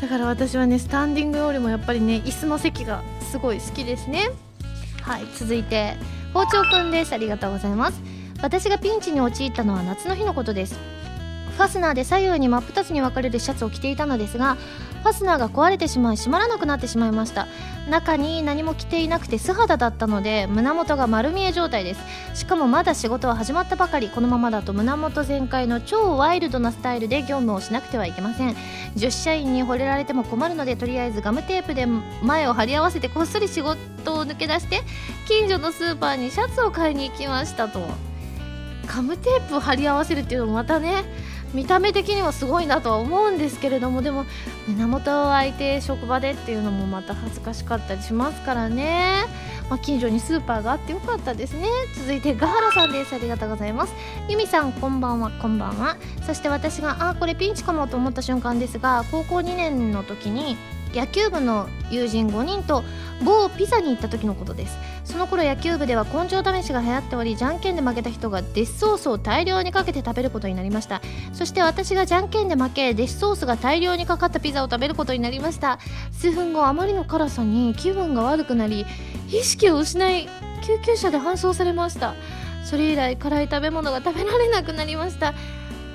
[0.00, 4.30] だから私はねスタンディングよりもやっぱりね椅子の席がすごい好きですね。
[5.02, 5.96] はい続いて
[6.34, 7.14] 包丁くんです。
[7.14, 8.02] ありがとうございます。
[8.42, 10.78] 私がピンチに陥ったのは夏の日のことです。
[11.56, 14.56] ファスナーで左右に真っ二つに分かれるシャツを着ていたのですが
[15.02, 17.46] ファスナーが壊れてしまい閉まらなくなってしまいました。
[17.88, 22.00] 中に何も着ていなくて素肌だったので胸元が丸見え状態です。
[22.34, 24.10] しかもまだ仕事は始まったばかり。
[24.10, 28.56] このままだと胸元全開の超ワイルドなスタイルで業務をしなくてはいけません。
[28.96, 33.76] 女子社員に惚れられても困るのでとりあえずガムテープで前を貼り合わせてこっそり仕事
[34.14, 34.80] を抜け出して
[35.28, 37.86] 近所のスーパーにシャツを買いに行きましたと。
[38.88, 41.04] ガムテープを貼り合わせるっていうのもまたね
[41.54, 44.26] 見た目的にはすごいなとは思うんですけれどもでも
[44.68, 49.24] 胸元を開いて職場でっていうのもまた恥ずかしかったりしますからね、
[49.70, 51.68] まあ、近所にスーパーがあってよかったですね。
[51.94, 53.14] 続いてガハラさんです。
[53.14, 53.94] ありがとうございます。
[54.28, 55.30] ユミさんこんばんは。
[55.30, 55.96] こんばんは。
[56.26, 60.56] そして私があこれピンチかもと思った瞬間ですが高校2年の時に
[60.94, 62.82] 野球部の友人5人と
[63.22, 64.76] 某ピザに行った時のことです。
[65.04, 71.00] その頃野球部では根性試しが流行っておりじゃんけんで負けた人がデスソースを大量にかけて食べることになりました。
[71.32, 75.78] そして私がじゃんけんで負けデスソースが大量にかかったピザを食べることになりました。
[76.12, 78.84] 数分後あまりの辛さに気分が悪くなり
[79.28, 80.28] 意識を失い
[80.62, 82.14] 救急車で搬送されました。
[82.64, 85.34] それ以来辛い食べ物が食べられなくなりました。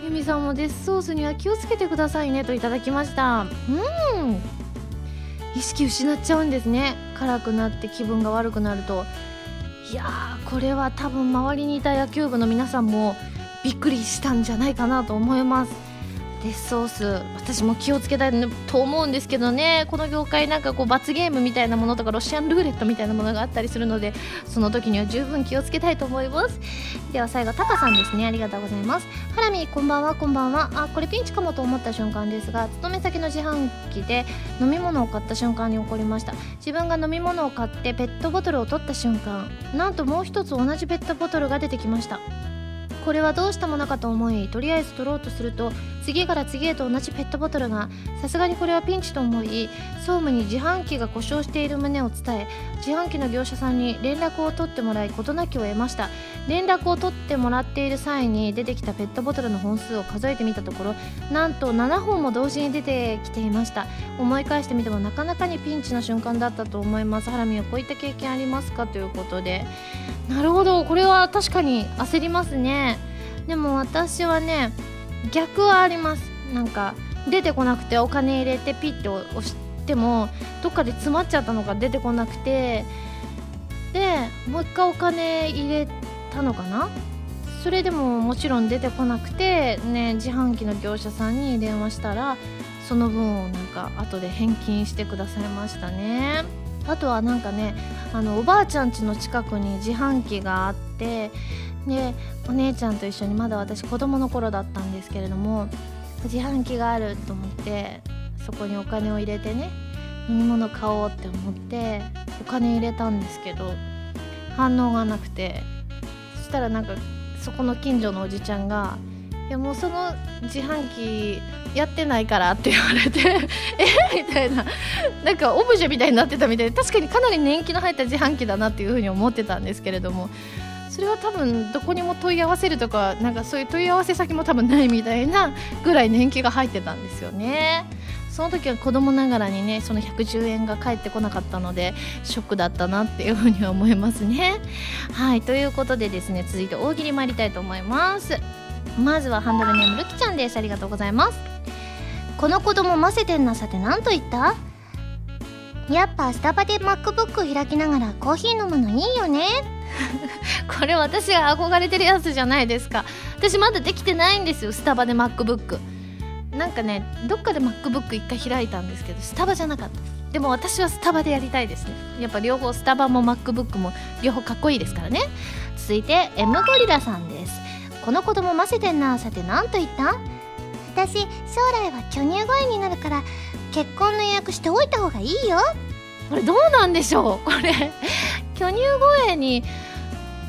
[0.03, 3.41] ユミさんもデスソースには気をつけてくださいねといただきました。
[3.41, 4.60] うん。
[5.55, 6.95] 意識失っちゃうんですね。
[7.15, 9.05] 辛くなって気分が悪くなると。
[9.91, 13.15] いやーこれは多分周りにいた野球部の皆さんも
[13.63, 15.90] びっくりしたんじゃないかなと思います。
[16.43, 17.03] デスソース
[17.35, 18.31] 私も気をつけたい
[18.65, 19.85] と思うんですけどね。
[19.89, 24.13] この業界なんかこう罰ゲームみたいなものとかロシアンルーレットみたいなものがあったりするので
[24.45, 26.59] その時には十分気をつけたいと思います。
[27.13, 28.25] では最後タカさんですね。
[28.25, 29.07] ありがとうございます。
[29.35, 30.15] ハラミこんばんは。
[30.15, 30.71] こんばんは。
[30.73, 34.25] あこれピンチかもと思った瞬間ですが勤め先の自販機で
[34.59, 36.33] 飲み物を買った瞬間に起こりました。
[36.57, 42.19] 自分が飲み物を買ってペットボトルを取った瞬間なんともう一つ同じペットボトルが出てきました。
[43.05, 45.71] これはどうしたものかと思いとりあえず取ろうとすると
[46.03, 47.89] 次から次へと同じペットボトルが
[48.21, 56.09] さすがにこれはピンチと思い総務に自販機が故障している旨を伝え自販機の業者さんに連絡を取ってもらい事なきを得ました
[56.47, 60.95] 連絡を取ってもらっている際に出てきたペットボトルの本数を数えてみたところ
[61.31, 63.85] なんと7本も同時に出てきていました。
[64.19, 67.29] 思い返してみてもなかなかにピンチの瞬間だったと思います。
[67.29, 68.85] ハラミはこういった経験ありますか？
[68.87, 69.65] ということで。
[70.35, 70.83] なるほど。
[70.85, 72.97] これは確かに焦りますね。
[73.47, 74.71] でも私はね
[75.31, 76.21] 逆はあります。
[76.53, 76.95] なんか
[77.29, 80.29] 出てこなくてお金入れてピッて押しても
[80.63, 82.83] どっかで詰まっちゃったのが出てこなくて
[83.93, 85.87] でもう一回お金入れ
[86.31, 86.89] たのかな？
[87.63, 92.37] それでももちろん出てこなくてね自販機の業者さんに電話したら
[92.87, 96.43] その分をなんか後で返金してくださいましたね。
[96.87, 97.75] あとはなんかね
[98.13, 101.31] あのおばあちゃん家の近くに自販機があって
[101.87, 102.13] で
[102.47, 105.67] お姉ちゃんと一緒にまだ私子供の頃だったんですけれども
[106.23, 108.01] 自販機があると思って
[108.45, 109.69] そこにお金を入れてね
[110.29, 112.01] 飲み物買おうって思って
[112.39, 113.71] お金入れたんですけど
[114.55, 115.63] 反応がなくて
[116.37, 116.93] そしたらなんか
[117.41, 118.97] そこの近所のおじちゃんが
[119.51, 121.41] 「いやもうその自販機
[121.75, 123.19] やってないから」って言われて
[123.77, 124.23] 「え？
[124.23, 124.65] みたいな
[125.25, 130.29] なんかオブジェみたいになってたみたいで確かにかなり年季の入った自販機だなっていうふうに思ってたんですけれども
[130.89, 135.51] それは多分どこにも問い合わせるとかなんかそういう問い合わせ先も多分ないみたいな
[135.83, 137.83] ぐらい年季が入ってたんですよね。
[138.29, 144.61] その時は子供ながらにねその110円が返ってこなかったのでショックだったなっていうふうには思いますね。
[145.11, 148.39] はいということでですね続いて大喜利参りたいと思います。
[148.99, 150.57] まずはハンドルネームるきちゃんです。
[150.57, 151.39] ありがとうございます。
[152.37, 154.55] この子供ませてんなさて何と言った？
[155.93, 159.45] やっぱスタバで MacBook 開きながらコーヒー飲むのいいよね。
[160.79, 163.03] これ私が憧れてるやつじゃないですか。
[163.37, 165.79] 私まだできてないんですよスタバで MacBook
[166.55, 169.99] なんかねどっかで MacBook 一回開いたんですけどスタバじゃなかった。
[170.31, 171.91] でも私はスタバでやりたいですね。
[172.19, 175.21] やっぱ両方スタバも MacBook も両方かっこいいですからね。
[175.77, 177.53] 続いて M ゴリラさんです。
[178.05, 180.17] この子供ませてんなさて何と言った？
[180.93, 181.25] 私将
[181.73, 183.23] 来は巨乳声になるから
[183.71, 185.57] 結婚の予約しておいた方がいいよ。
[186.29, 187.45] これどうなんでしょう？
[187.45, 187.91] これ
[188.55, 188.81] 巨乳
[189.25, 189.63] 声に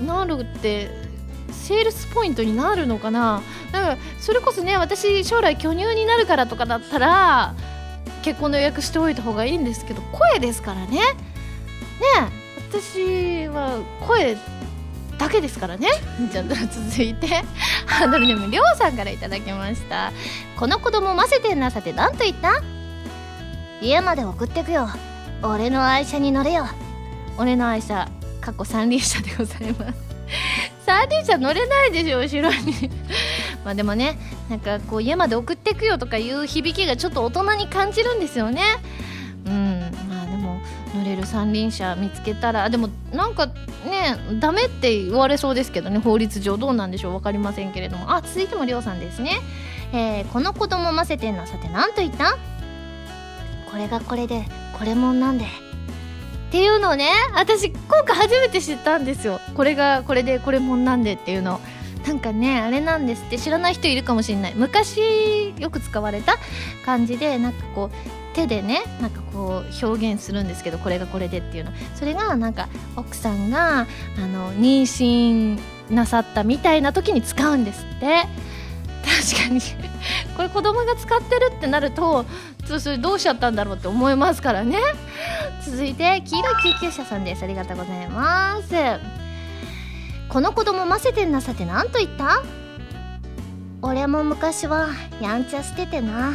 [0.04, 0.90] なるって
[1.50, 3.42] セールスポイントになるのかな？
[3.72, 7.54] なんかそれこそね私将来巨乳になるからとかだったら
[8.22, 11.00] 結婚の予約しておいた方がいいんですけど声ですからね
[12.70, 14.36] 私は声
[15.22, 15.88] だけですからね。
[16.30, 17.26] じゃあ続いて
[17.86, 20.12] ハードルネームりょうさんからいただきました。
[20.56, 22.62] この子供ませてんなさて何と言った？
[23.80, 24.88] 家まで送ってくよ。
[25.42, 26.66] 俺の愛車に乗れよ。
[27.38, 28.08] 俺の愛車
[28.40, 29.94] 過去三輪車でございます。
[30.86, 32.90] 三輪車乗れないでしょ後ろに。
[33.64, 34.18] まあでもね
[34.50, 38.62] なんかこう家まで送ってくよとかいう響きがちょっと大人に感じるんですよね。
[39.46, 40.21] うんまあ
[41.14, 48.14] れる三輪車見つけたらでもなんかねダメって言われそうですけどね法律上どうなんでしょう分かりませんけれども。
[48.14, 49.40] あ続いてもりょうさんですね、
[49.92, 52.36] えー、この子供ませてんのさて何と言った？
[53.70, 54.44] これがこれで
[54.78, 55.44] これもんなんで。
[55.44, 55.48] っ
[56.52, 59.40] ていうのをね私今回初めて知ったんですよ。
[59.54, 61.60] これがこれでこれもんなんでっていうの。
[62.06, 63.38] なんかねあれなんですって。
[63.38, 64.54] 知らない人いるかもしれない。
[64.54, 66.36] 昔よく使われた
[66.84, 71.72] 感じでなんかこう手でねなんかこう表現するんですけどこれがこれでっていうの。
[71.94, 73.86] それがなんか奥さんがあ
[74.26, 75.58] の妊娠
[75.90, 78.26] なさったみたいな時に使うんですって。
[79.04, 79.60] 確かに。
[80.36, 82.24] これ子供が使ってるってなると
[82.78, 84.78] それどうしちゃったんだろうって思いますからね。
[85.64, 87.42] 続いて黄色い救急車さんです。
[87.42, 88.74] ありがとうございます。
[90.28, 92.42] この子供ませてんなさて何と言った？
[93.82, 94.88] 俺も昔は
[95.20, 96.34] やんちゃしててな。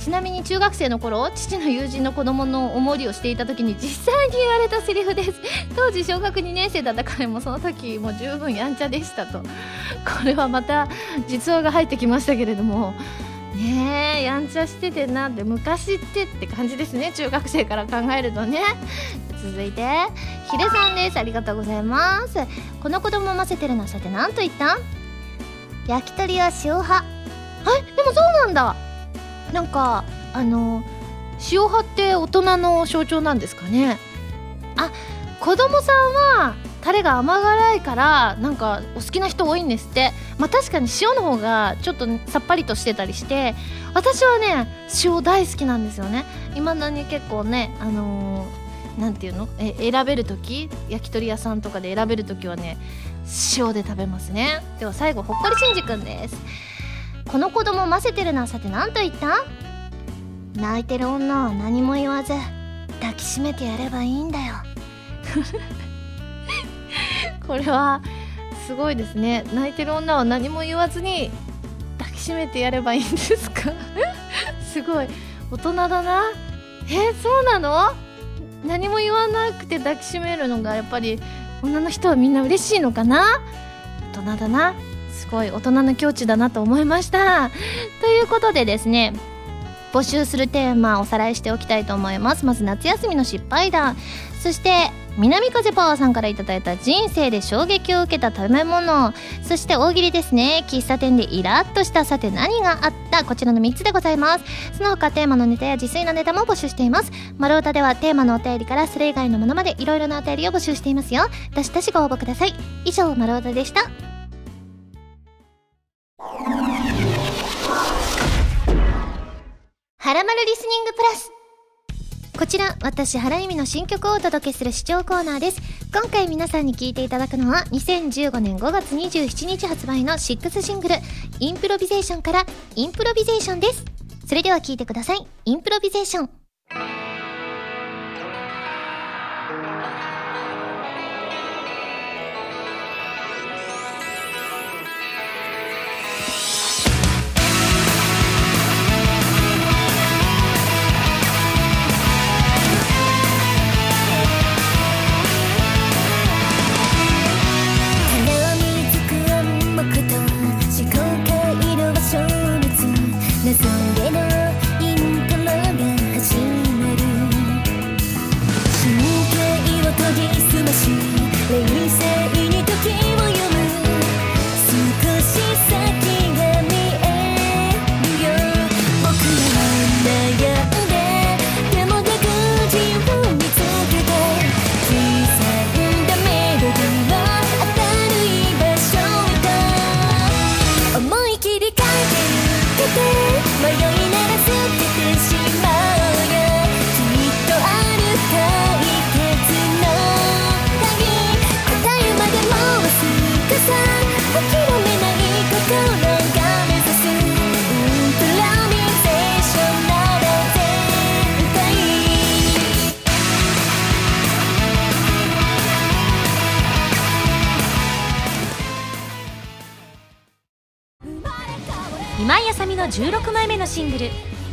[0.00, 5.32] ちなみに中学生の頃父の友人の子供のおもりをしていた時に実際に言われたセリフです。
[5.74, 9.40] 当時小学2年生だった彼もその時もう十分やんちゃでしたと。
[10.04, 10.88] これはまた
[11.26, 12.94] 実話が入ってきましたけれども。
[13.54, 17.12] ねえやんちゃしててなって昔ってって感じですね。
[17.14, 18.60] 中学生から考えるとね。
[19.42, 19.82] 続いて
[20.50, 21.18] ヒデさんです。
[21.18, 22.38] ありがとうございます。
[22.82, 24.78] この子供ませてるのさて何と言った
[25.86, 26.94] 焼き鳥は塩派。
[26.94, 27.02] は
[27.78, 28.85] いでもそうなんだ。
[29.56, 30.04] なんか
[30.34, 30.82] あの
[31.50, 33.96] 塩派って大人の象徴なんですかね。
[34.76, 34.92] あ
[35.40, 40.12] 子供さんはタレが甘辛いからなんかお好きな人多いんですって。
[40.38, 43.54] まあ確かに塩の方がちょっとさっぱりとしてたりして
[43.94, 44.68] 私はね
[45.02, 46.26] 塩大好きなんですよね。
[46.52, 49.48] 未だに結構ねあのー、なんていうの？
[49.58, 50.68] え選べる時？
[50.90, 52.76] 焼き鳥屋さんとかで選べる時はね
[53.56, 54.60] 塩で食べますね。
[54.78, 56.36] では最後ほっこりしんじくんです。
[57.30, 59.44] この子供ませてるなさて何と言った？
[60.54, 62.32] 泣いてる女は何も言わず
[63.00, 64.54] 抱きしめてやればいいんだよ。
[67.46, 68.00] これは
[68.66, 69.44] すごいですね。
[69.54, 71.30] 泣いてる女は何も言わずに
[71.98, 73.72] 抱きしめてやればいいんですか？
[74.72, 75.06] すごい。
[75.50, 76.22] 大人だな。
[76.90, 77.92] えそうなの？
[78.64, 81.20] 何も言わなくて抱きしめるのがやっぱり
[81.62, 83.40] 女の人はみんな嬉しいのかな？
[84.14, 84.74] 大人だな。
[85.28, 87.50] すごい大人の境地だなと思いました。
[88.00, 89.12] ということでですね
[89.92, 92.44] 募集するテーマおさらいしておきたいと思います。
[92.44, 93.96] まず夏休みの失敗談。
[94.42, 99.14] そして南風パワーさんから頂いた人生で衝撃を受けた食べ物。
[99.42, 100.64] そして大喜利ですね。
[100.68, 103.24] 喫茶店でイラッとしたさて何があった。
[103.24, 104.44] こちらの3つでございます。
[104.76, 107.10] その他テーマのネタや自炊のネタも募集しています。
[107.38, 111.22] 丸太ではテーマのお便りからそれ以外のものまでいろいろなお便りを募集していますよ。
[111.54, 112.54] どしどしご応募ください。
[112.84, 114.15] 以上丸太でした。
[120.06, 121.32] はらまるリスニングプラス。
[122.38, 125.60] こちら私原由美の新曲をお届けする視聴コーナーです。
[125.92, 130.94] 今回皆さんに聴いていただくのは2015年5月27日発売の6シングル
[131.40, 132.46] 「インプロビゼーション」から
[132.76, 133.84] 「インプロビゼーション」です。
[134.28, 135.26] それでは聴いてください。
[135.44, 136.45] インプロビゼーション。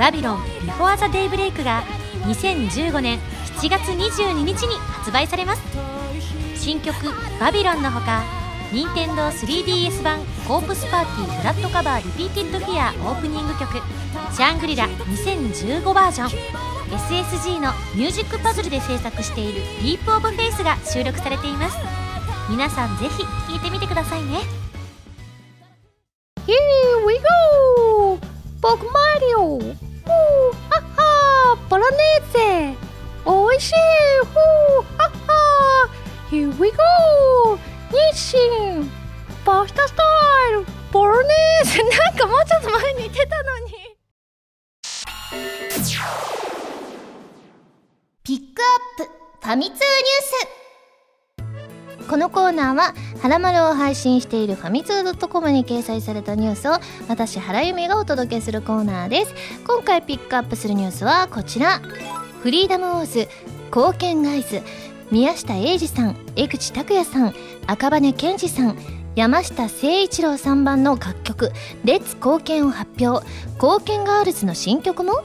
[0.03, 0.37] バビロン
[0.67, 1.81] Before the Daybreak」が
[2.25, 3.19] 2015年
[3.55, 5.61] 7月22日に発売されます。
[6.57, 6.93] 新曲
[7.39, 8.21] 「バビロン」のほか
[8.73, 13.81] 任天堂 3DS 版「コープスパーティーブラッドカバーリピーティッドフィア」オープニング曲
[14.35, 16.29] 「シャングリラ2015バージョン」
[16.91, 21.77] SSG のミュージックパズルで制作している「ディープオブフェイスが収録されています。
[22.49, 24.62] 皆さんぜひ聴いてみてくださいね。
[52.53, 56.73] ナーは「はらまる」を配信しているファミツー .com に掲載されたニュースを
[57.07, 59.33] 私原由美がお届けするコーナーです。
[59.65, 61.81] 今回ピックアップするニュースはこちら。
[62.41, 63.29] フリーダムウォーズ
[63.67, 64.61] 貢献ガイズ
[65.11, 67.33] 宮下英二さん江口拓也さん
[67.67, 68.77] 赤羽健二さん
[69.15, 71.51] 山下誠一郎さん版の楽曲
[71.85, 73.25] 「レッツ貢献」を発表。
[73.53, 75.23] 貢献ガールズの新曲も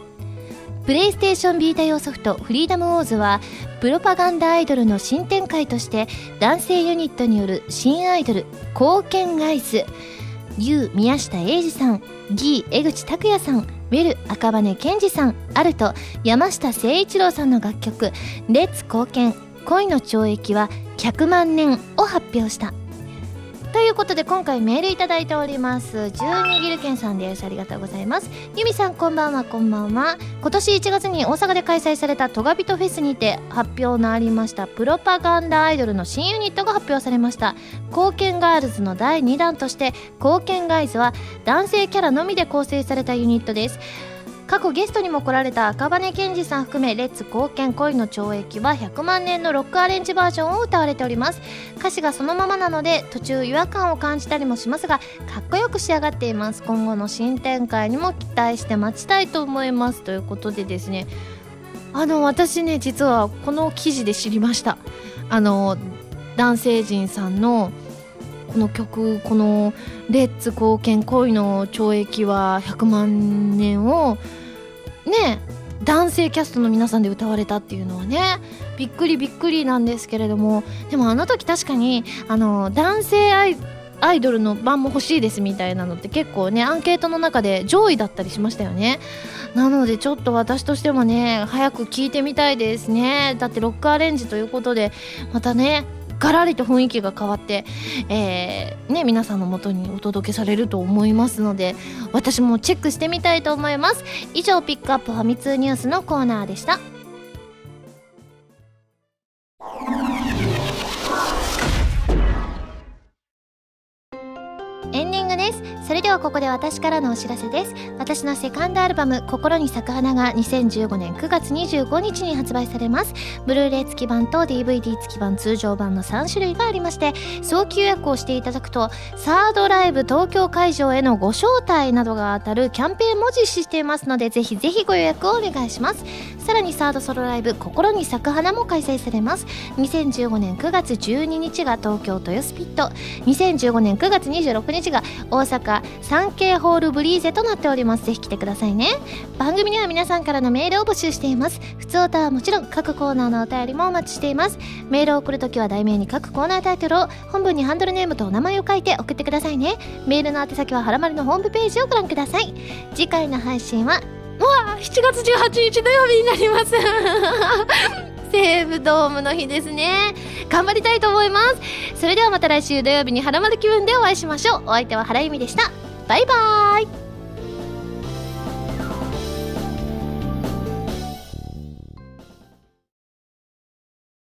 [0.89, 3.43] プレイステーションビータ用ソフト「フリーダムウォーズ」は
[3.83, 6.09] プロパガンダアイドルの新展開として
[6.41, 9.85] 男性ユニットによる新アイドル「貢献ガイズ」
[10.57, 15.93] ユウ宮下英二さんギー江口拓也さんウェル赤羽健二さんアルト
[16.25, 18.11] 山下誠一郎さんの楽曲
[18.49, 19.35] 「レッツ貢献。
[19.67, 22.73] 恋の懲役は100万年」を発表した。
[23.73, 26.11] ということで今回メールいただいております。
[26.11, 27.45] 十二ギルケンさんです。
[27.45, 28.31] ありがとうございます。
[28.57, 30.17] ユミさんこんばんはこんばんは。
[30.41, 34.67] 今年1月に大阪で開催されたトガビトフェスにて発表のありました。
[34.67, 37.55] プロパガンダアイドルの新ユニットが発表されました。
[37.91, 41.13] 貢献ガールズの第2弾として貢献ガイズは
[41.45, 43.79] 男性キャラのみで構成されたユニットです。
[44.49, 51.43] 過去ゲストにも来られた赤羽健二さん含め「レッツ貢献恋の懲役」は100万年のロックアレンジバージョンを歌われております。
[51.77, 55.01] 歌詞がそのままなので途中違和感を感じたりもしますが
[55.33, 56.63] かっこよく仕上がっています。
[56.63, 60.03] 今後の新展開にも期待して待ちたいと思います。
[60.03, 61.07] ということでですね
[61.93, 64.79] あの私ね実はこの記事で知りました。
[65.29, 65.77] あの
[66.37, 67.71] 男性陣さんの
[68.53, 69.73] この曲この
[70.11, 74.17] 「レッツ貢献恋の懲役は100万年」を
[75.07, 75.41] ね
[75.85, 78.21] 男性キャストの皆さんで歌われたっていうのはね
[78.77, 83.57] びっくりびっくりなんですけれどもでもあの時確かにあの男性アイ
[84.01, 89.01] アイドルの版も欲しいですみたいなのって結構ねアンケートの中で上位だったりしましたよね。
[89.55, 93.37] なのでちょっと私としてもね早く聴いてみたいですね。
[93.39, 94.93] だってロックアレンジということで
[95.33, 95.85] またね
[96.19, 97.65] ガラリと雰囲気が変わって、
[98.09, 101.77] えーね、皆さんのもとにお届けされると思いますので
[102.13, 104.05] 私もチェックしてみたいと思います。
[104.35, 106.98] 以上ピックアップファミ通ニュースのコーナーでした。
[116.19, 117.75] ここで私からのお知らせです。
[117.99, 123.15] 私のセカンドアルバム「心に咲く花」が2015年9月25日に発売されます。
[123.47, 136.05] ブルーレイ付き版と DVD 付き版通常版の3種類がありまして早期予約をしていただくとサードライブ東京会場へのご招待などが当たるキャンペーンも実施していますのでぜひぜひご予約をお願いします。
[136.39, 139.47] さらにサードソロライブ「心に咲く花」も開催されます。
[139.77, 142.91] 2015年9月12日が東京豊洲ピット。
[143.27, 148.07] 2015年9月26日が大阪 3K ホールブリーゼとなっております。
[148.07, 148.93] ぜひ来てくださいね。
[149.37, 151.61] 番組には皆さんからのメールを募集しています。
[151.77, 154.59] 普通歌はもちろん各コーナーのお便りもお待ちしています。
[154.89, 159.77] メールを送るときは題名に各コーナータイトルを本文にハンドルネームとお名前を書いて送ってくださいね。
[160.07, 162.55] メールの宛先ははらまるのホームページをご覧ください。
[162.95, 164.01] 次回の配信は
[164.39, 166.75] うわ7月18日土曜日になります。
[168.33, 170.15] 西武ドームの日ですね。
[170.49, 172.01] 頑張りたいと思います。
[172.01, 174.63] それではまた来週土曜日にはらまる気分でお会いしましょう。
[174.65, 175.71] お相手は原由美でした。
[176.09, 177.08] バイバイ。